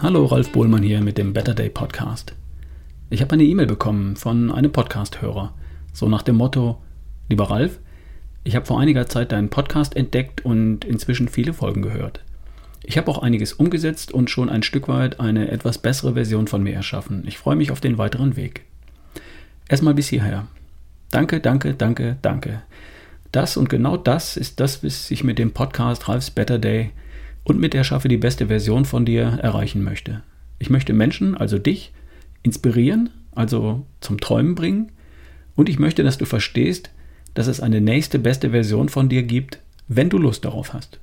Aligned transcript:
Hallo, 0.00 0.26
Ralf 0.26 0.52
Bohlmann 0.52 0.84
hier 0.84 1.00
mit 1.00 1.18
dem 1.18 1.32
Better 1.32 1.54
Day 1.54 1.70
Podcast. 1.70 2.32
Ich 3.10 3.20
habe 3.20 3.32
eine 3.32 3.42
E-Mail 3.42 3.66
bekommen 3.66 4.14
von 4.14 4.52
einem 4.52 4.70
Podcast-Hörer, 4.70 5.52
so 5.92 6.08
nach 6.08 6.22
dem 6.22 6.36
Motto: 6.36 6.80
Lieber 7.28 7.50
Ralf, 7.50 7.80
ich 8.44 8.54
habe 8.54 8.64
vor 8.64 8.78
einiger 8.78 9.08
Zeit 9.08 9.32
deinen 9.32 9.48
Podcast 9.48 9.96
entdeckt 9.96 10.44
und 10.44 10.84
inzwischen 10.84 11.26
viele 11.26 11.52
Folgen 11.52 11.82
gehört. 11.82 12.20
Ich 12.84 12.96
habe 12.96 13.10
auch 13.10 13.18
einiges 13.18 13.54
umgesetzt 13.54 14.12
und 14.12 14.30
schon 14.30 14.48
ein 14.48 14.62
Stück 14.62 14.86
weit 14.86 15.18
eine 15.18 15.50
etwas 15.50 15.78
bessere 15.78 16.14
Version 16.14 16.46
von 16.46 16.62
mir 16.62 16.74
erschaffen. 16.74 17.24
Ich 17.26 17.36
freue 17.36 17.56
mich 17.56 17.72
auf 17.72 17.80
den 17.80 17.98
weiteren 17.98 18.36
Weg. 18.36 18.62
Erstmal 19.68 19.94
bis 19.94 20.06
hierher. 20.06 20.46
Danke, 21.10 21.40
danke, 21.40 21.74
danke, 21.74 22.18
danke. 22.22 22.62
Das 23.32 23.56
und 23.56 23.68
genau 23.68 23.96
das 23.96 24.36
ist 24.36 24.60
das, 24.60 24.84
was 24.84 25.10
ich 25.10 25.24
mit 25.24 25.40
dem 25.40 25.50
Podcast 25.50 26.08
Ralf's 26.08 26.30
Better 26.30 26.60
Day 26.60 26.92
und 27.48 27.58
mit 27.58 27.74
Erschaffe 27.74 28.08
die 28.08 28.18
beste 28.18 28.46
Version 28.46 28.84
von 28.84 29.04
dir 29.04 29.24
erreichen 29.42 29.82
möchte. 29.82 30.22
Ich 30.58 30.70
möchte 30.70 30.92
Menschen, 30.92 31.34
also 31.34 31.58
dich, 31.58 31.92
inspirieren, 32.42 33.10
also 33.32 33.86
zum 34.00 34.20
Träumen 34.20 34.54
bringen 34.54 34.92
und 35.56 35.68
ich 35.68 35.78
möchte, 35.78 36.04
dass 36.04 36.18
du 36.18 36.26
verstehst, 36.26 36.90
dass 37.34 37.46
es 37.46 37.60
eine 37.60 37.80
nächste 37.80 38.18
beste 38.18 38.50
Version 38.50 38.88
von 38.88 39.08
dir 39.08 39.22
gibt, 39.22 39.60
wenn 39.88 40.10
du 40.10 40.18
Lust 40.18 40.44
darauf 40.44 40.74
hast. 40.74 41.00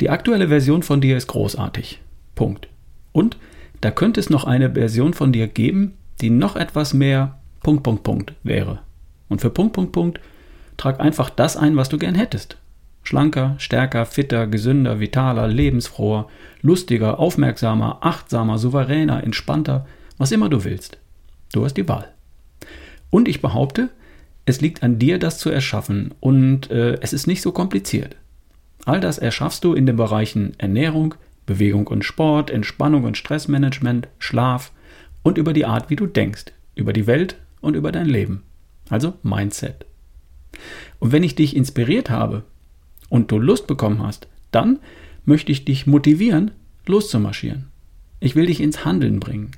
Die 0.00 0.10
aktuelle 0.10 0.48
Version 0.48 0.82
von 0.82 1.00
dir 1.00 1.16
ist 1.16 1.28
großartig. 1.28 2.00
Punkt. 2.34 2.68
Und 3.12 3.36
da 3.80 3.92
könnte 3.92 4.18
es 4.18 4.30
noch 4.30 4.44
eine 4.44 4.74
Version 4.74 5.14
von 5.14 5.32
dir 5.32 5.46
geben, 5.46 5.94
die 6.20 6.30
noch 6.30 6.56
etwas 6.56 6.94
mehr 6.94 7.38
Punkt, 7.62 7.84
Punkt, 7.84 8.02
Punkt 8.02 8.32
wäre. 8.42 8.80
Und 9.28 9.40
für 9.40 9.50
Punkt, 9.50 9.74
Punkt, 9.74 9.92
Punkt 9.92 10.20
trag 10.76 10.98
einfach 10.98 11.30
das 11.30 11.56
ein, 11.56 11.76
was 11.76 11.88
du 11.88 11.98
gern 11.98 12.16
hättest. 12.16 12.56
Schlanker, 13.04 13.54
stärker, 13.58 14.06
fitter, 14.06 14.46
gesünder, 14.46 14.98
vitaler, 14.98 15.46
lebensfroher, 15.46 16.28
lustiger, 16.62 17.18
aufmerksamer, 17.18 17.98
achtsamer, 18.00 18.58
souveräner, 18.58 19.22
entspannter, 19.22 19.86
was 20.16 20.32
immer 20.32 20.48
du 20.48 20.64
willst. 20.64 20.98
Du 21.52 21.64
hast 21.64 21.74
die 21.74 21.86
Wahl. 21.86 22.08
Und 23.10 23.28
ich 23.28 23.42
behaupte, 23.42 23.90
es 24.46 24.60
liegt 24.60 24.82
an 24.82 24.98
dir, 24.98 25.18
das 25.18 25.38
zu 25.38 25.50
erschaffen 25.50 26.14
und 26.20 26.70
äh, 26.70 26.98
es 27.00 27.12
ist 27.12 27.26
nicht 27.26 27.42
so 27.42 27.52
kompliziert. 27.52 28.16
All 28.86 29.00
das 29.00 29.18
erschaffst 29.18 29.64
du 29.64 29.74
in 29.74 29.86
den 29.86 29.96
Bereichen 29.96 30.54
Ernährung, 30.58 31.14
Bewegung 31.46 31.86
und 31.86 32.04
Sport, 32.04 32.50
Entspannung 32.50 33.04
und 33.04 33.16
Stressmanagement, 33.16 34.08
Schlaf 34.18 34.72
und 35.22 35.38
über 35.38 35.52
die 35.52 35.66
Art, 35.66 35.90
wie 35.90 35.96
du 35.96 36.06
denkst, 36.06 36.46
über 36.74 36.92
die 36.92 37.06
Welt 37.06 37.36
und 37.60 37.76
über 37.76 37.92
dein 37.92 38.06
Leben. 38.06 38.42
Also 38.88 39.14
Mindset. 39.22 39.86
Und 40.98 41.12
wenn 41.12 41.22
ich 41.22 41.34
dich 41.34 41.56
inspiriert 41.56 42.10
habe 42.10 42.44
und 43.08 43.30
du 43.30 43.38
Lust 43.38 43.66
bekommen 43.66 44.02
hast, 44.02 44.28
dann 44.50 44.78
möchte 45.24 45.52
ich 45.52 45.64
dich 45.64 45.86
motivieren, 45.86 46.52
loszumarschieren. 46.86 47.66
Ich 48.20 48.36
will 48.36 48.46
dich 48.46 48.60
ins 48.60 48.84
Handeln 48.84 49.20
bringen. 49.20 49.50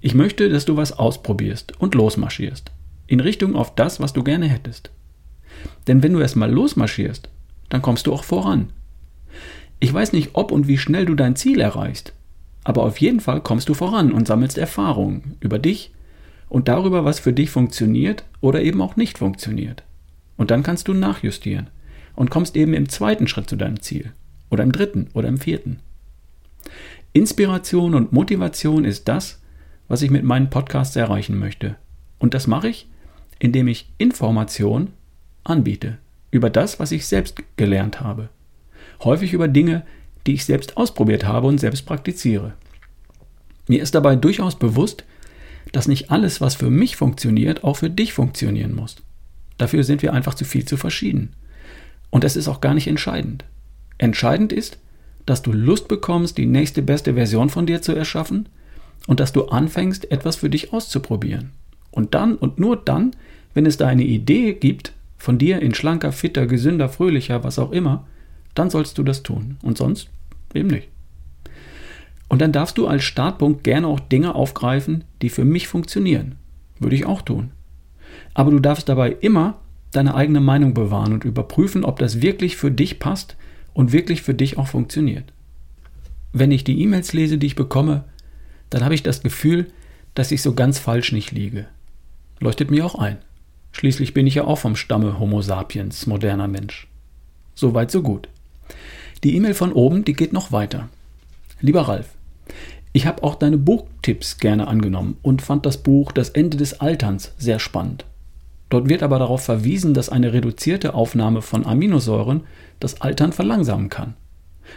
Ich 0.00 0.14
möchte, 0.14 0.48
dass 0.48 0.64
du 0.64 0.76
was 0.76 0.92
ausprobierst 0.92 1.80
und 1.80 1.94
losmarschierst. 1.94 2.70
In 3.06 3.20
Richtung 3.20 3.56
auf 3.56 3.74
das, 3.74 4.00
was 4.00 4.12
du 4.12 4.22
gerne 4.22 4.46
hättest. 4.46 4.90
Denn 5.86 6.02
wenn 6.02 6.12
du 6.12 6.20
erstmal 6.20 6.50
losmarschierst, 6.50 7.28
dann 7.68 7.82
kommst 7.82 8.06
du 8.06 8.12
auch 8.12 8.24
voran. 8.24 8.70
Ich 9.80 9.92
weiß 9.92 10.12
nicht, 10.12 10.30
ob 10.34 10.52
und 10.52 10.68
wie 10.68 10.78
schnell 10.78 11.06
du 11.06 11.14
dein 11.14 11.36
Ziel 11.36 11.60
erreichst, 11.60 12.12
aber 12.64 12.82
auf 12.82 12.98
jeden 12.98 13.20
Fall 13.20 13.40
kommst 13.40 13.68
du 13.68 13.74
voran 13.74 14.12
und 14.12 14.26
sammelst 14.26 14.58
Erfahrungen 14.58 15.36
über 15.40 15.58
dich 15.58 15.92
und 16.48 16.68
darüber, 16.68 17.04
was 17.04 17.20
für 17.20 17.32
dich 17.32 17.50
funktioniert 17.50 18.24
oder 18.40 18.62
eben 18.62 18.80
auch 18.82 18.96
nicht 18.96 19.18
funktioniert. 19.18 19.84
Und 20.36 20.50
dann 20.50 20.62
kannst 20.62 20.88
du 20.88 20.94
nachjustieren 20.94 21.70
und 22.18 22.30
kommst 22.30 22.56
eben 22.56 22.74
im 22.74 22.88
zweiten 22.88 23.28
Schritt 23.28 23.48
zu 23.48 23.54
deinem 23.54 23.80
Ziel 23.80 24.12
oder 24.50 24.64
im 24.64 24.72
dritten 24.72 25.06
oder 25.14 25.28
im 25.28 25.38
vierten. 25.38 25.78
Inspiration 27.12 27.94
und 27.94 28.12
Motivation 28.12 28.84
ist 28.84 29.06
das, 29.06 29.40
was 29.86 30.02
ich 30.02 30.10
mit 30.10 30.24
meinen 30.24 30.50
Podcasts 30.50 30.96
erreichen 30.96 31.38
möchte. 31.38 31.76
Und 32.18 32.34
das 32.34 32.48
mache 32.48 32.70
ich, 32.70 32.88
indem 33.38 33.68
ich 33.68 33.92
Information 33.98 34.88
anbiete 35.44 35.98
über 36.32 36.50
das, 36.50 36.80
was 36.80 36.90
ich 36.90 37.06
selbst 37.06 37.40
gelernt 37.56 38.00
habe. 38.00 38.30
Häufig 39.04 39.32
über 39.32 39.46
Dinge, 39.46 39.86
die 40.26 40.34
ich 40.34 40.44
selbst 40.44 40.76
ausprobiert 40.76 41.24
habe 41.24 41.46
und 41.46 41.58
selbst 41.58 41.86
praktiziere. 41.86 42.54
Mir 43.68 43.80
ist 43.80 43.94
dabei 43.94 44.16
durchaus 44.16 44.58
bewusst, 44.58 45.04
dass 45.70 45.86
nicht 45.86 46.10
alles, 46.10 46.40
was 46.40 46.56
für 46.56 46.68
mich 46.68 46.96
funktioniert, 46.96 47.62
auch 47.62 47.76
für 47.76 47.90
dich 47.90 48.12
funktionieren 48.12 48.74
muss. 48.74 48.96
Dafür 49.56 49.84
sind 49.84 50.02
wir 50.02 50.12
einfach 50.12 50.34
zu 50.34 50.44
viel 50.44 50.64
zu 50.64 50.76
verschieden. 50.76 51.36
Und 52.10 52.24
das 52.24 52.36
ist 52.36 52.48
auch 52.48 52.60
gar 52.60 52.74
nicht 52.74 52.86
entscheidend. 52.86 53.44
Entscheidend 53.98 54.52
ist, 54.52 54.78
dass 55.26 55.42
du 55.42 55.52
Lust 55.52 55.88
bekommst, 55.88 56.38
die 56.38 56.46
nächste 56.46 56.82
beste 56.82 57.14
Version 57.14 57.50
von 57.50 57.66
dir 57.66 57.82
zu 57.82 57.92
erschaffen 57.92 58.48
und 59.06 59.20
dass 59.20 59.32
du 59.32 59.46
anfängst, 59.46 60.10
etwas 60.10 60.36
für 60.36 60.48
dich 60.48 60.72
auszuprobieren. 60.72 61.50
Und 61.90 62.14
dann 62.14 62.36
und 62.36 62.58
nur 62.58 62.76
dann, 62.76 63.12
wenn 63.54 63.66
es 63.66 63.76
da 63.76 63.86
eine 63.86 64.04
Idee 64.04 64.54
gibt, 64.54 64.92
von 65.18 65.36
dir 65.36 65.60
in 65.60 65.74
schlanker, 65.74 66.12
fitter, 66.12 66.46
gesünder, 66.46 66.88
fröhlicher, 66.88 67.42
was 67.44 67.58
auch 67.58 67.72
immer, 67.72 68.06
dann 68.54 68.70
sollst 68.70 68.96
du 68.98 69.02
das 69.02 69.22
tun. 69.22 69.58
Und 69.62 69.76
sonst 69.76 70.08
eben 70.54 70.68
nicht. 70.68 70.88
Und 72.28 72.40
dann 72.40 72.52
darfst 72.52 72.78
du 72.78 72.86
als 72.86 73.04
Startpunkt 73.04 73.64
gerne 73.64 73.86
auch 73.86 74.00
Dinge 74.00 74.34
aufgreifen, 74.34 75.04
die 75.22 75.30
für 75.30 75.44
mich 75.44 75.66
funktionieren. 75.66 76.36
Würde 76.78 76.94
ich 76.94 77.06
auch 77.06 77.22
tun. 77.22 77.50
Aber 78.34 78.50
du 78.50 78.60
darfst 78.60 78.88
dabei 78.88 79.16
immer 79.20 79.58
deine 79.92 80.14
eigene 80.14 80.40
Meinung 80.40 80.74
bewahren 80.74 81.12
und 81.12 81.24
überprüfen, 81.24 81.84
ob 81.84 81.98
das 81.98 82.20
wirklich 82.20 82.56
für 82.56 82.70
dich 82.70 82.98
passt 82.98 83.36
und 83.72 83.92
wirklich 83.92 84.22
für 84.22 84.34
dich 84.34 84.58
auch 84.58 84.68
funktioniert. 84.68 85.32
Wenn 86.32 86.52
ich 86.52 86.64
die 86.64 86.80
E-Mails 86.82 87.12
lese, 87.12 87.38
die 87.38 87.46
ich 87.46 87.56
bekomme, 87.56 88.04
dann 88.70 88.84
habe 88.84 88.94
ich 88.94 89.02
das 89.02 89.22
Gefühl, 89.22 89.68
dass 90.14 90.30
ich 90.30 90.42
so 90.42 90.54
ganz 90.54 90.78
falsch 90.78 91.12
nicht 91.12 91.32
liege. 91.32 91.66
Leuchtet 92.40 92.70
mir 92.70 92.84
auch 92.84 92.96
ein. 92.96 93.18
Schließlich 93.72 94.14
bin 94.14 94.26
ich 94.26 94.34
ja 94.34 94.44
auch 94.44 94.58
vom 94.58 94.76
Stamme 94.76 95.18
Homo 95.18 95.42
sapiens, 95.42 96.06
moderner 96.06 96.48
Mensch. 96.48 96.88
So 97.54 97.74
weit, 97.74 97.90
so 97.90 98.02
gut. 98.02 98.28
Die 99.24 99.34
E-Mail 99.36 99.54
von 99.54 99.72
oben, 99.72 100.04
die 100.04 100.12
geht 100.12 100.32
noch 100.32 100.52
weiter. 100.52 100.88
Lieber 101.60 101.82
Ralf, 101.82 102.08
ich 102.92 103.06
habe 103.06 103.22
auch 103.22 103.34
deine 103.34 103.58
Buchtipps 103.58 104.38
gerne 104.38 104.68
angenommen 104.68 105.16
und 105.22 105.42
fand 105.42 105.66
das 105.66 105.78
Buch 105.78 106.12
Das 106.12 106.30
Ende 106.30 106.56
des 106.56 106.80
Alterns 106.80 107.32
sehr 107.38 107.58
spannend. 107.58 108.04
Dort 108.68 108.88
wird 108.88 109.02
aber 109.02 109.18
darauf 109.18 109.42
verwiesen, 109.44 109.94
dass 109.94 110.08
eine 110.08 110.32
reduzierte 110.32 110.94
Aufnahme 110.94 111.42
von 111.42 111.64
Aminosäuren 111.64 112.42
das 112.80 113.00
Altern 113.00 113.32
verlangsamen 113.32 113.88
kann. 113.88 114.14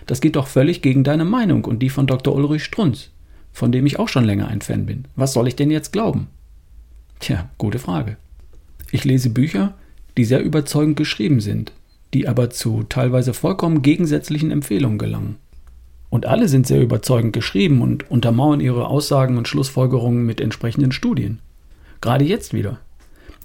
Das 0.06 0.22
geht 0.22 0.36
doch 0.36 0.48
völlig 0.48 0.82
gegen 0.82 1.04
deine 1.04 1.26
Meinung 1.26 1.66
und 1.66 1.80
die 1.80 1.90
von 1.90 2.08
Dr. 2.08 2.34
Ulrich 2.34 2.64
Strunz, 2.64 3.10
von 3.52 3.72
dem 3.72 3.86
ich 3.86 4.00
auch 4.00 4.08
schon 4.08 4.24
länger 4.24 4.48
ein 4.48 4.62
Fan 4.62 4.86
bin. 4.86 5.06
Was 5.16 5.34
soll 5.34 5.48
ich 5.48 5.56
denn 5.56 5.72
jetzt 5.72 5.92
glauben? 5.92 6.28
Tja, 7.20 7.50
gute 7.58 7.80
Frage. 7.80 8.18
Ich 8.92 9.04
lese 9.04 9.30
Bücher, 9.30 9.74
die 10.18 10.26
sehr 10.26 10.42
überzeugend 10.42 10.98
geschrieben 10.98 11.42
sind, 11.42 11.74
die 12.14 12.28
aber 12.28 12.50
zu 12.50 12.84
teilweise 12.84 13.34
vollkommen 13.34 13.82
gegensätzlichen 13.82 14.52
Empfehlungen 14.52 14.98
gelangen. 14.98 15.38
Und 16.10 16.26
alle 16.26 16.50
sind 16.50 16.68
sehr 16.68 16.82
überzeugend 16.82 17.32
geschrieben 17.32 17.82
und 17.82 18.12
untermauern 18.12 18.60
ihre 18.60 18.88
Aussagen 18.88 19.38
und 19.38 19.48
Schlussfolgerungen 19.48 20.26
mit 20.26 20.42
entsprechenden 20.42 20.92
Studien. 20.92 21.40
Gerade 22.02 22.26
jetzt 22.26 22.54
wieder. 22.54 22.80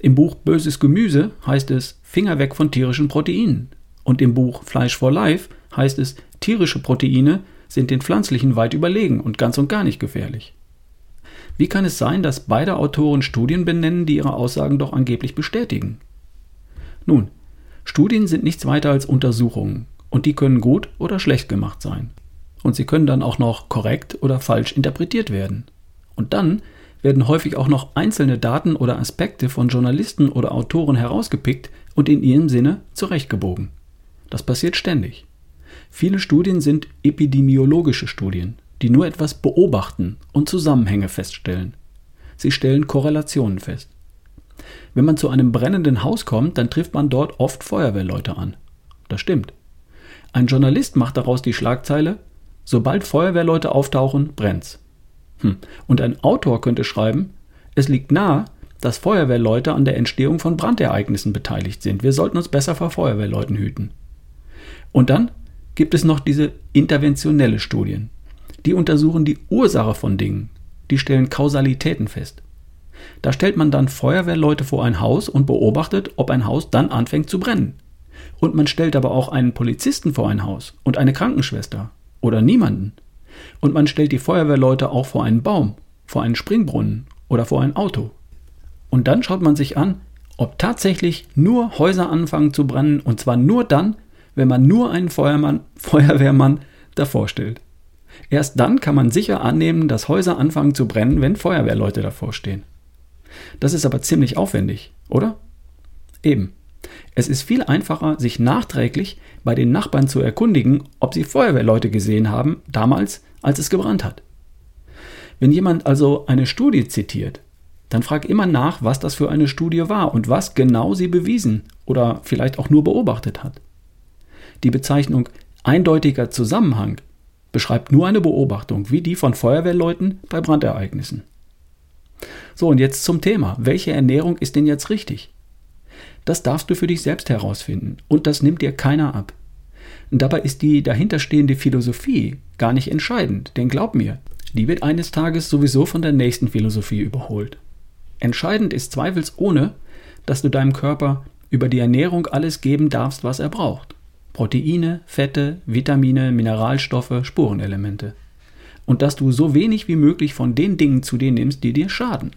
Im 0.06 0.14
Buch 0.14 0.36
Böses 0.36 0.78
Gemüse 0.78 1.32
heißt 1.44 1.72
es 1.72 1.98
Finger 2.04 2.38
weg 2.38 2.54
von 2.54 2.70
tierischen 2.70 3.08
Proteinen. 3.08 3.70
Und 4.04 4.22
im 4.22 4.34
Buch 4.34 4.62
Fleisch 4.62 4.96
for 4.96 5.10
Life 5.10 5.48
heißt 5.76 5.98
es, 5.98 6.14
tierische 6.38 6.78
Proteine 6.78 7.40
sind 7.66 7.90
den 7.90 8.00
pflanzlichen 8.00 8.54
weit 8.54 8.72
überlegen 8.72 9.18
und 9.18 9.36
ganz 9.36 9.58
und 9.58 9.68
gar 9.68 9.82
nicht 9.82 9.98
gefährlich. 9.98 10.54
Wie 11.58 11.66
kann 11.66 11.84
es 11.84 11.98
sein, 11.98 12.22
dass 12.22 12.38
beide 12.38 12.76
Autoren 12.76 13.20
Studien 13.20 13.64
benennen, 13.64 14.06
die 14.06 14.14
ihre 14.18 14.32
Aussagen 14.32 14.78
doch 14.78 14.92
angeblich 14.92 15.34
bestätigen? 15.34 15.98
Nun, 17.04 17.32
Studien 17.82 18.28
sind 18.28 18.44
nichts 18.44 18.64
weiter 18.64 18.92
als 18.92 19.06
Untersuchungen 19.06 19.86
und 20.08 20.24
die 20.24 20.34
können 20.34 20.60
gut 20.60 20.88
oder 20.98 21.18
schlecht 21.18 21.48
gemacht 21.48 21.82
sein. 21.82 22.10
Und 22.62 22.76
sie 22.76 22.86
können 22.86 23.08
dann 23.08 23.24
auch 23.24 23.40
noch 23.40 23.68
korrekt 23.68 24.18
oder 24.20 24.38
falsch 24.38 24.70
interpretiert 24.70 25.30
werden. 25.30 25.64
Und 26.14 26.32
dann 26.32 26.62
werden 27.06 27.28
häufig 27.28 27.56
auch 27.56 27.68
noch 27.68 27.94
einzelne 27.94 28.36
Daten 28.36 28.74
oder 28.74 28.98
Aspekte 28.98 29.48
von 29.48 29.68
Journalisten 29.68 30.28
oder 30.28 30.50
Autoren 30.50 30.96
herausgepickt 30.96 31.70
und 31.94 32.08
in 32.08 32.24
ihrem 32.24 32.48
Sinne 32.48 32.80
zurechtgebogen. 32.94 33.68
Das 34.28 34.42
passiert 34.42 34.74
ständig. 34.74 35.24
Viele 35.88 36.18
Studien 36.18 36.60
sind 36.60 36.88
epidemiologische 37.04 38.08
Studien, 38.08 38.56
die 38.82 38.90
nur 38.90 39.06
etwas 39.06 39.34
beobachten 39.34 40.16
und 40.32 40.48
Zusammenhänge 40.48 41.08
feststellen. 41.08 41.74
Sie 42.36 42.50
stellen 42.50 42.88
Korrelationen 42.88 43.60
fest. 43.60 43.88
Wenn 44.92 45.04
man 45.04 45.16
zu 45.16 45.28
einem 45.28 45.52
brennenden 45.52 46.02
Haus 46.02 46.24
kommt, 46.24 46.58
dann 46.58 46.70
trifft 46.70 46.92
man 46.92 47.08
dort 47.08 47.38
oft 47.38 47.62
Feuerwehrleute 47.62 48.36
an. 48.36 48.56
Das 49.06 49.20
stimmt. 49.20 49.52
Ein 50.32 50.48
Journalist 50.48 50.96
macht 50.96 51.16
daraus 51.16 51.40
die 51.40 51.52
Schlagzeile 51.52 52.18
Sobald 52.64 53.04
Feuerwehrleute 53.04 53.70
auftauchen, 53.70 54.32
brennt's. 54.34 54.80
Hm. 55.38 55.56
Und 55.86 56.00
ein 56.00 56.22
Autor 56.22 56.60
könnte 56.60 56.84
schreiben, 56.84 57.30
es 57.74 57.88
liegt 57.88 58.10
nahe, 58.12 58.46
dass 58.80 58.98
Feuerwehrleute 58.98 59.72
an 59.72 59.84
der 59.84 59.96
Entstehung 59.96 60.38
von 60.38 60.56
Brandereignissen 60.56 61.32
beteiligt 61.32 61.82
sind. 61.82 62.02
Wir 62.02 62.12
sollten 62.12 62.36
uns 62.36 62.48
besser 62.48 62.74
vor 62.74 62.90
Feuerwehrleuten 62.90 63.56
hüten. 63.56 63.90
Und 64.92 65.10
dann 65.10 65.30
gibt 65.74 65.94
es 65.94 66.04
noch 66.04 66.20
diese 66.20 66.52
interventionelle 66.72 67.58
Studien 67.58 68.10
Die 68.64 68.74
untersuchen 68.74 69.24
die 69.24 69.38
Ursache 69.48 69.94
von 69.94 70.16
Dingen. 70.16 70.50
Die 70.90 70.98
stellen 70.98 71.30
Kausalitäten 71.30 72.08
fest. 72.08 72.42
Da 73.22 73.32
stellt 73.32 73.56
man 73.56 73.70
dann 73.70 73.88
Feuerwehrleute 73.88 74.64
vor 74.64 74.84
ein 74.84 75.00
Haus 75.00 75.28
und 75.28 75.46
beobachtet, 75.46 76.10
ob 76.16 76.30
ein 76.30 76.46
Haus 76.46 76.70
dann 76.70 76.90
anfängt 76.90 77.30
zu 77.30 77.38
brennen. 77.38 77.74
Und 78.40 78.54
man 78.54 78.66
stellt 78.66 78.96
aber 78.96 79.10
auch 79.10 79.28
einen 79.28 79.52
Polizisten 79.52 80.14
vor 80.14 80.28
ein 80.28 80.44
Haus 80.44 80.74
und 80.82 80.98
eine 80.98 81.12
Krankenschwester 81.12 81.90
oder 82.20 82.42
niemanden. 82.42 82.92
Und 83.60 83.74
man 83.74 83.86
stellt 83.86 84.12
die 84.12 84.18
Feuerwehrleute 84.18 84.90
auch 84.90 85.06
vor 85.06 85.24
einen 85.24 85.42
Baum, 85.42 85.74
vor 86.06 86.22
einen 86.22 86.34
Springbrunnen 86.34 87.06
oder 87.28 87.44
vor 87.44 87.62
ein 87.62 87.76
Auto. 87.76 88.10
Und 88.90 89.08
dann 89.08 89.22
schaut 89.22 89.42
man 89.42 89.56
sich 89.56 89.76
an, 89.76 90.00
ob 90.36 90.58
tatsächlich 90.58 91.26
nur 91.34 91.78
Häuser 91.78 92.10
anfangen 92.10 92.52
zu 92.52 92.66
brennen 92.66 93.00
und 93.00 93.20
zwar 93.20 93.36
nur 93.36 93.64
dann, 93.64 93.96
wenn 94.34 94.48
man 94.48 94.66
nur 94.66 94.90
einen 94.90 95.08
Feuermann, 95.08 95.60
Feuerwehrmann 95.76 96.60
davor 96.94 97.28
stellt. 97.28 97.60
Erst 98.30 98.58
dann 98.58 98.80
kann 98.80 98.94
man 98.94 99.10
sicher 99.10 99.42
annehmen, 99.42 99.88
dass 99.88 100.08
Häuser 100.08 100.38
anfangen 100.38 100.74
zu 100.74 100.88
brennen, 100.88 101.20
wenn 101.20 101.36
Feuerwehrleute 101.36 102.02
davor 102.02 102.32
stehen. 102.32 102.62
Das 103.60 103.72
ist 103.72 103.84
aber 103.84 104.00
ziemlich 104.00 104.36
aufwendig, 104.36 104.92
oder? 105.08 105.36
Eben. 106.22 106.52
Es 107.14 107.28
ist 107.28 107.42
viel 107.42 107.62
einfacher, 107.62 108.18
sich 108.18 108.38
nachträglich 108.38 109.18
bei 109.44 109.54
den 109.54 109.72
Nachbarn 109.72 110.08
zu 110.08 110.20
erkundigen, 110.20 110.84
ob 111.00 111.14
sie 111.14 111.24
Feuerwehrleute 111.24 111.90
gesehen 111.90 112.30
haben, 112.30 112.62
damals, 112.70 113.22
als 113.42 113.58
es 113.58 113.70
gebrannt 113.70 114.04
hat. 114.04 114.22
Wenn 115.40 115.52
jemand 115.52 115.86
also 115.86 116.26
eine 116.26 116.46
Studie 116.46 116.88
zitiert, 116.88 117.40
dann 117.88 118.02
frag 118.02 118.24
immer 118.24 118.46
nach, 118.46 118.82
was 118.82 118.98
das 118.98 119.14
für 119.14 119.30
eine 119.30 119.48
Studie 119.48 119.88
war 119.88 120.12
und 120.12 120.28
was 120.28 120.54
genau 120.54 120.94
sie 120.94 121.08
bewiesen 121.08 121.62
oder 121.84 122.20
vielleicht 122.24 122.58
auch 122.58 122.70
nur 122.70 122.82
beobachtet 122.82 123.44
hat. 123.44 123.60
Die 124.64 124.70
Bezeichnung 124.70 125.28
eindeutiger 125.62 126.30
Zusammenhang 126.30 127.00
beschreibt 127.52 127.92
nur 127.92 128.06
eine 128.06 128.20
Beobachtung, 128.20 128.90
wie 128.90 129.02
die 129.02 129.14
von 129.14 129.34
Feuerwehrleuten 129.34 130.20
bei 130.28 130.40
Brandereignissen. 130.40 131.22
So, 132.54 132.68
und 132.68 132.78
jetzt 132.78 133.04
zum 133.04 133.20
Thema. 133.20 133.56
Welche 133.58 133.92
Ernährung 133.92 134.38
ist 134.38 134.56
denn 134.56 134.66
jetzt 134.66 134.90
richtig? 134.90 135.32
Das 136.26 136.42
darfst 136.42 136.68
du 136.68 136.74
für 136.74 136.88
dich 136.88 137.00
selbst 137.00 137.30
herausfinden 137.30 137.96
und 138.08 138.26
das 138.26 138.42
nimmt 138.42 138.60
dir 138.60 138.72
keiner 138.72 139.14
ab. 139.14 139.32
Dabei 140.10 140.40
ist 140.40 140.60
die 140.60 140.82
dahinterstehende 140.82 141.56
Philosophie 141.56 142.36
gar 142.58 142.72
nicht 142.72 142.90
entscheidend, 142.90 143.52
denn 143.56 143.68
glaub 143.68 143.94
mir, 143.94 144.18
die 144.52 144.68
wird 144.68 144.82
eines 144.82 145.12
Tages 145.12 145.48
sowieso 145.48 145.86
von 145.86 146.02
der 146.02 146.12
nächsten 146.12 146.48
Philosophie 146.48 147.00
überholt. 147.00 147.58
Entscheidend 148.18 148.72
ist 148.72 148.92
zweifelsohne, 148.92 149.74
dass 150.26 150.42
du 150.42 150.48
deinem 150.48 150.72
Körper 150.72 151.24
über 151.50 151.68
die 151.68 151.78
Ernährung 151.78 152.26
alles 152.26 152.60
geben 152.60 152.90
darfst, 152.90 153.22
was 153.22 153.38
er 153.38 153.48
braucht. 153.48 153.94
Proteine, 154.32 155.00
Fette, 155.06 155.60
Vitamine, 155.64 156.32
Mineralstoffe, 156.32 157.20
Spurenelemente. 157.22 158.14
Und 158.84 159.02
dass 159.02 159.14
du 159.14 159.30
so 159.30 159.54
wenig 159.54 159.86
wie 159.86 159.96
möglich 159.96 160.34
von 160.34 160.54
den 160.54 160.76
Dingen 160.76 161.02
zu 161.02 161.18
dir 161.18 161.30
nimmst, 161.30 161.62
die 161.62 161.72
dir 161.72 161.88
schaden. 161.88 162.32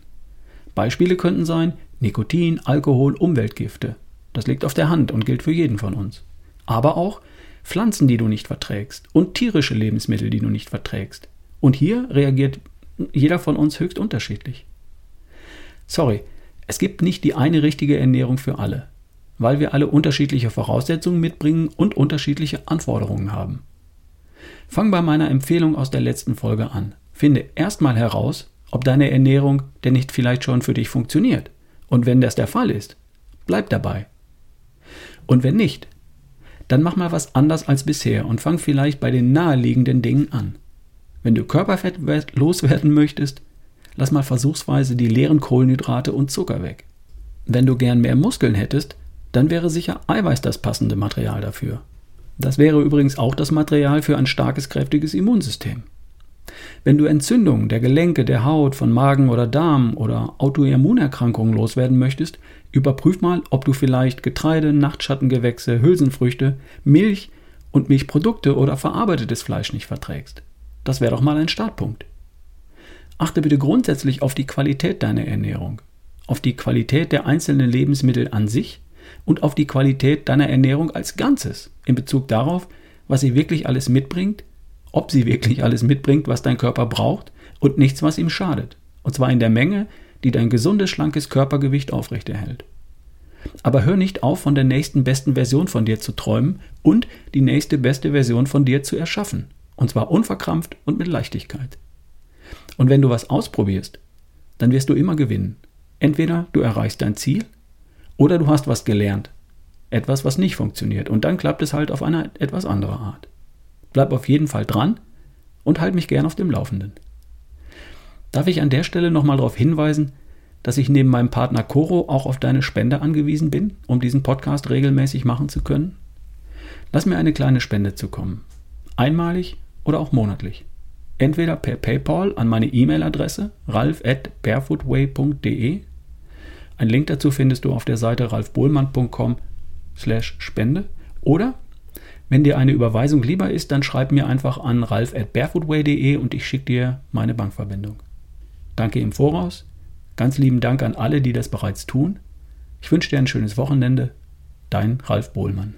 Beispiele 0.75 1.15
könnten 1.15 1.45
sein 1.45 1.73
Nikotin, 1.99 2.59
Alkohol, 2.63 3.15
Umweltgifte. 3.15 3.95
Das 4.33 4.47
liegt 4.47 4.63
auf 4.63 4.73
der 4.73 4.89
Hand 4.89 5.11
und 5.11 5.25
gilt 5.25 5.43
für 5.43 5.51
jeden 5.51 5.77
von 5.77 5.93
uns. 5.93 6.23
Aber 6.65 6.97
auch 6.97 7.21
Pflanzen, 7.63 8.07
die 8.07 8.17
du 8.17 8.27
nicht 8.27 8.47
verträgst 8.47 9.07
und 9.13 9.35
tierische 9.35 9.73
Lebensmittel, 9.73 10.29
die 10.29 10.39
du 10.39 10.49
nicht 10.49 10.69
verträgst. 10.69 11.27
Und 11.59 11.75
hier 11.75 12.07
reagiert 12.09 12.59
jeder 13.11 13.39
von 13.39 13.55
uns 13.55 13.79
höchst 13.79 13.99
unterschiedlich. 13.99 14.65
Sorry, 15.87 16.21
es 16.67 16.79
gibt 16.79 17.01
nicht 17.01 17.23
die 17.23 17.33
eine 17.33 17.63
richtige 17.63 17.97
Ernährung 17.97 18.37
für 18.37 18.59
alle, 18.59 18.87
weil 19.37 19.59
wir 19.59 19.73
alle 19.73 19.87
unterschiedliche 19.87 20.49
Voraussetzungen 20.49 21.19
mitbringen 21.19 21.69
und 21.75 21.97
unterschiedliche 21.97 22.67
Anforderungen 22.67 23.31
haben. 23.31 23.63
Fang 24.67 24.91
bei 24.91 25.01
meiner 25.01 25.29
Empfehlung 25.29 25.75
aus 25.75 25.89
der 25.89 26.01
letzten 26.01 26.35
Folge 26.35 26.71
an. 26.71 26.95
Finde 27.11 27.45
erstmal 27.55 27.97
heraus, 27.97 28.49
ob 28.71 28.83
deine 28.83 29.09
Ernährung 29.09 29.63
denn 29.83 29.93
nicht 29.93 30.11
vielleicht 30.11 30.43
schon 30.43 30.61
für 30.61 30.73
dich 30.73 30.89
funktioniert. 30.89 31.49
Und 31.89 32.05
wenn 32.05 32.21
das 32.21 32.35
der 32.35 32.47
Fall 32.47 32.71
ist, 32.71 32.95
bleib 33.45 33.69
dabei. 33.69 34.07
Und 35.25 35.43
wenn 35.43 35.55
nicht, 35.55 35.87
dann 36.67 36.83
mach 36.83 36.95
mal 36.95 37.11
was 37.11 37.35
anders 37.35 37.67
als 37.67 37.83
bisher 37.83 38.25
und 38.25 38.41
fang 38.41 38.59
vielleicht 38.59 38.99
bei 38.99 39.11
den 39.11 39.31
naheliegenden 39.33 40.01
Dingen 40.01 40.31
an. 40.31 40.55
Wenn 41.23 41.35
du 41.35 41.43
Körperfett 41.43 41.99
loswerden 42.35 42.91
möchtest, 42.91 43.41
lass 43.95 44.11
mal 44.11 44.23
versuchsweise 44.23 44.95
die 44.95 45.07
leeren 45.07 45.39
Kohlenhydrate 45.39 46.13
und 46.13 46.31
Zucker 46.31 46.63
weg. 46.63 46.85
Wenn 47.45 47.65
du 47.65 47.75
gern 47.75 48.01
mehr 48.01 48.15
Muskeln 48.15 48.55
hättest, 48.55 48.95
dann 49.31 49.49
wäre 49.49 49.69
sicher 49.69 50.01
Eiweiß 50.07 50.41
das 50.41 50.59
passende 50.59 50.95
Material 50.95 51.41
dafür. 51.41 51.81
Das 52.37 52.57
wäre 52.57 52.81
übrigens 52.81 53.17
auch 53.17 53.35
das 53.35 53.51
Material 53.51 54.01
für 54.01 54.17
ein 54.17 54.27
starkes, 54.27 54.69
kräftiges 54.69 55.13
Immunsystem. 55.13 55.83
Wenn 56.83 56.97
du 56.97 57.05
Entzündungen 57.05 57.69
der 57.69 57.79
Gelenke, 57.79 58.25
der 58.25 58.45
Haut, 58.45 58.75
von 58.75 58.91
Magen 58.91 59.29
oder 59.29 59.47
Darm 59.47 59.95
oder 59.95 60.35
Autoimmunerkrankungen 60.37 61.53
loswerden 61.53 61.97
möchtest, 61.97 62.39
überprüf 62.71 63.21
mal, 63.21 63.41
ob 63.49 63.65
du 63.65 63.73
vielleicht 63.73 64.23
Getreide, 64.23 64.73
Nachtschattengewächse, 64.73 65.81
Hülsenfrüchte, 65.81 66.57
Milch 66.83 67.29
und 67.71 67.89
Milchprodukte 67.89 68.55
oder 68.55 68.77
verarbeitetes 68.77 69.41
Fleisch 69.41 69.73
nicht 69.73 69.85
verträgst. 69.85 70.41
Das 70.83 71.01
wäre 71.01 71.11
doch 71.11 71.21
mal 71.21 71.37
ein 71.37 71.49
Startpunkt. 71.49 72.05
Achte 73.17 73.41
bitte 73.41 73.57
grundsätzlich 73.57 74.21
auf 74.21 74.33
die 74.33 74.47
Qualität 74.47 75.03
deiner 75.03 75.25
Ernährung, 75.25 75.81
auf 76.25 76.39
die 76.39 76.55
Qualität 76.55 77.11
der 77.11 77.25
einzelnen 77.25 77.69
Lebensmittel 77.69 78.29
an 78.31 78.47
sich 78.47 78.81
und 79.25 79.43
auf 79.43 79.55
die 79.55 79.67
Qualität 79.67 80.29
deiner 80.29 80.49
Ernährung 80.49 80.91
als 80.91 81.17
Ganzes 81.17 81.71
in 81.85 81.95
Bezug 81.95 82.27
darauf, 82.27 82.67
was 83.07 83.21
sie 83.21 83.35
wirklich 83.35 83.67
alles 83.67 83.89
mitbringt, 83.89 84.43
ob 84.91 85.11
sie 85.11 85.25
wirklich 85.25 85.63
alles 85.63 85.83
mitbringt, 85.83 86.27
was 86.27 86.41
dein 86.41 86.57
Körper 86.57 86.85
braucht 86.85 87.31
und 87.59 87.77
nichts, 87.77 88.01
was 88.01 88.17
ihm 88.17 88.29
schadet. 88.29 88.77
Und 89.03 89.13
zwar 89.15 89.31
in 89.31 89.39
der 89.39 89.49
Menge, 89.49 89.87
die 90.23 90.31
dein 90.31 90.49
gesundes, 90.49 90.89
schlankes 90.89 91.29
Körpergewicht 91.29 91.93
aufrechterhält. 91.93 92.65
Aber 93.63 93.85
hör 93.85 93.95
nicht 93.95 94.23
auf, 94.23 94.41
von 94.41 94.55
der 94.55 94.63
nächsten 94.63 95.03
besten 95.03 95.33
Version 95.33 95.67
von 95.67 95.85
dir 95.85 95.99
zu 95.99 96.11
träumen 96.11 96.59
und 96.81 97.07
die 97.33 97.41
nächste 97.41 97.77
beste 97.77 98.11
Version 98.11 98.47
von 98.47 98.65
dir 98.65 98.83
zu 98.83 98.97
erschaffen. 98.97 99.47
Und 99.75 99.89
zwar 99.89 100.11
unverkrampft 100.11 100.75
und 100.85 100.99
mit 100.99 101.07
Leichtigkeit. 101.07 101.77
Und 102.77 102.89
wenn 102.89 103.01
du 103.01 103.09
was 103.09 103.29
ausprobierst, 103.29 103.99
dann 104.57 104.71
wirst 104.71 104.89
du 104.89 104.93
immer 104.93 105.15
gewinnen. 105.15 105.55
Entweder 105.99 106.47
du 106.51 106.61
erreichst 106.61 107.01
dein 107.01 107.15
Ziel 107.15 107.45
oder 108.17 108.37
du 108.37 108.47
hast 108.47 108.67
was 108.67 108.83
gelernt. 108.83 109.31
Etwas, 109.89 110.25
was 110.25 110.37
nicht 110.37 110.55
funktioniert. 110.55 111.09
Und 111.09 111.23
dann 111.23 111.37
klappt 111.37 111.61
es 111.61 111.73
halt 111.73 111.91
auf 111.91 112.03
eine 112.03 112.29
etwas 112.39 112.65
andere 112.65 112.93
Art. 112.93 113.27
Bleib 113.93 114.13
auf 114.13 114.27
jeden 114.27 114.47
Fall 114.47 114.65
dran 114.65 114.99
und 115.63 115.79
halt 115.79 115.95
mich 115.95 116.07
gern 116.07 116.25
auf 116.25 116.35
dem 116.35 116.51
Laufenden. 116.51 116.93
Darf 118.31 118.47
ich 118.47 118.61
an 118.61 118.69
der 118.69 118.83
Stelle 118.83 119.11
nochmal 119.11 119.37
darauf 119.37 119.55
hinweisen, 119.55 120.11
dass 120.61 120.77
ich 120.77 120.89
neben 120.89 121.09
meinem 121.09 121.29
Partner 121.29 121.63
Coro 121.63 122.09
auch 122.09 122.25
auf 122.25 122.37
deine 122.37 122.61
Spende 122.61 123.01
angewiesen 123.01 123.49
bin, 123.49 123.75
um 123.87 123.99
diesen 123.99 124.23
Podcast 124.23 124.69
regelmäßig 124.69 125.25
machen 125.25 125.49
zu 125.49 125.61
können? 125.61 125.95
Lass 126.91 127.05
mir 127.05 127.17
eine 127.17 127.33
kleine 127.33 127.61
Spende 127.61 127.95
zukommen. 127.95 128.45
Einmalig 128.95 129.57
oder 129.83 129.99
auch 129.99 130.11
monatlich 130.11 130.65
entweder 131.19 131.55
per 131.57 131.75
PayPal 131.75 132.33
an 132.35 132.47
meine 132.47 132.65
E-Mail-Adresse 132.65 133.51
ralf 133.67 134.01
at 134.03 134.41
barefootway.de. 134.41 135.81
Ein 136.77 136.89
Link 136.89 137.07
dazu 137.07 137.29
findest 137.29 137.65
du 137.65 137.73
auf 137.73 137.85
der 137.85 137.97
Seite 137.97 138.31
ralfbohlmann.com 138.31 139.35
slash 139.95 140.35
Spende. 140.39 140.85
Oder 141.21 141.55
wenn 142.29 142.43
dir 142.43 142.57
eine 142.57 142.71
Überweisung 142.71 143.23
lieber 143.23 143.49
ist, 143.49 143.71
dann 143.71 143.83
schreib 143.83 144.11
mir 144.11 144.27
einfach 144.27 144.59
an 144.59 144.83
ralf 144.83 145.15
at 145.15 145.33
barefootway.de 145.33 146.15
und 146.17 146.33
ich 146.33 146.47
schicke 146.47 146.65
dir 146.65 147.01
meine 147.11 147.33
Bankverbindung. 147.33 147.97
Danke 148.75 148.99
im 148.99 149.11
Voraus. 149.11 149.67
Ganz 150.15 150.37
lieben 150.37 150.59
Dank 150.59 150.83
an 150.83 150.95
alle, 150.95 151.21
die 151.21 151.33
das 151.33 151.49
bereits 151.49 151.85
tun. 151.85 152.19
Ich 152.81 152.91
wünsche 152.91 153.09
dir 153.09 153.19
ein 153.19 153.27
schönes 153.27 153.57
Wochenende. 153.57 154.11
Dein 154.69 154.99
Ralf 155.03 155.33
Bohlmann. 155.33 155.75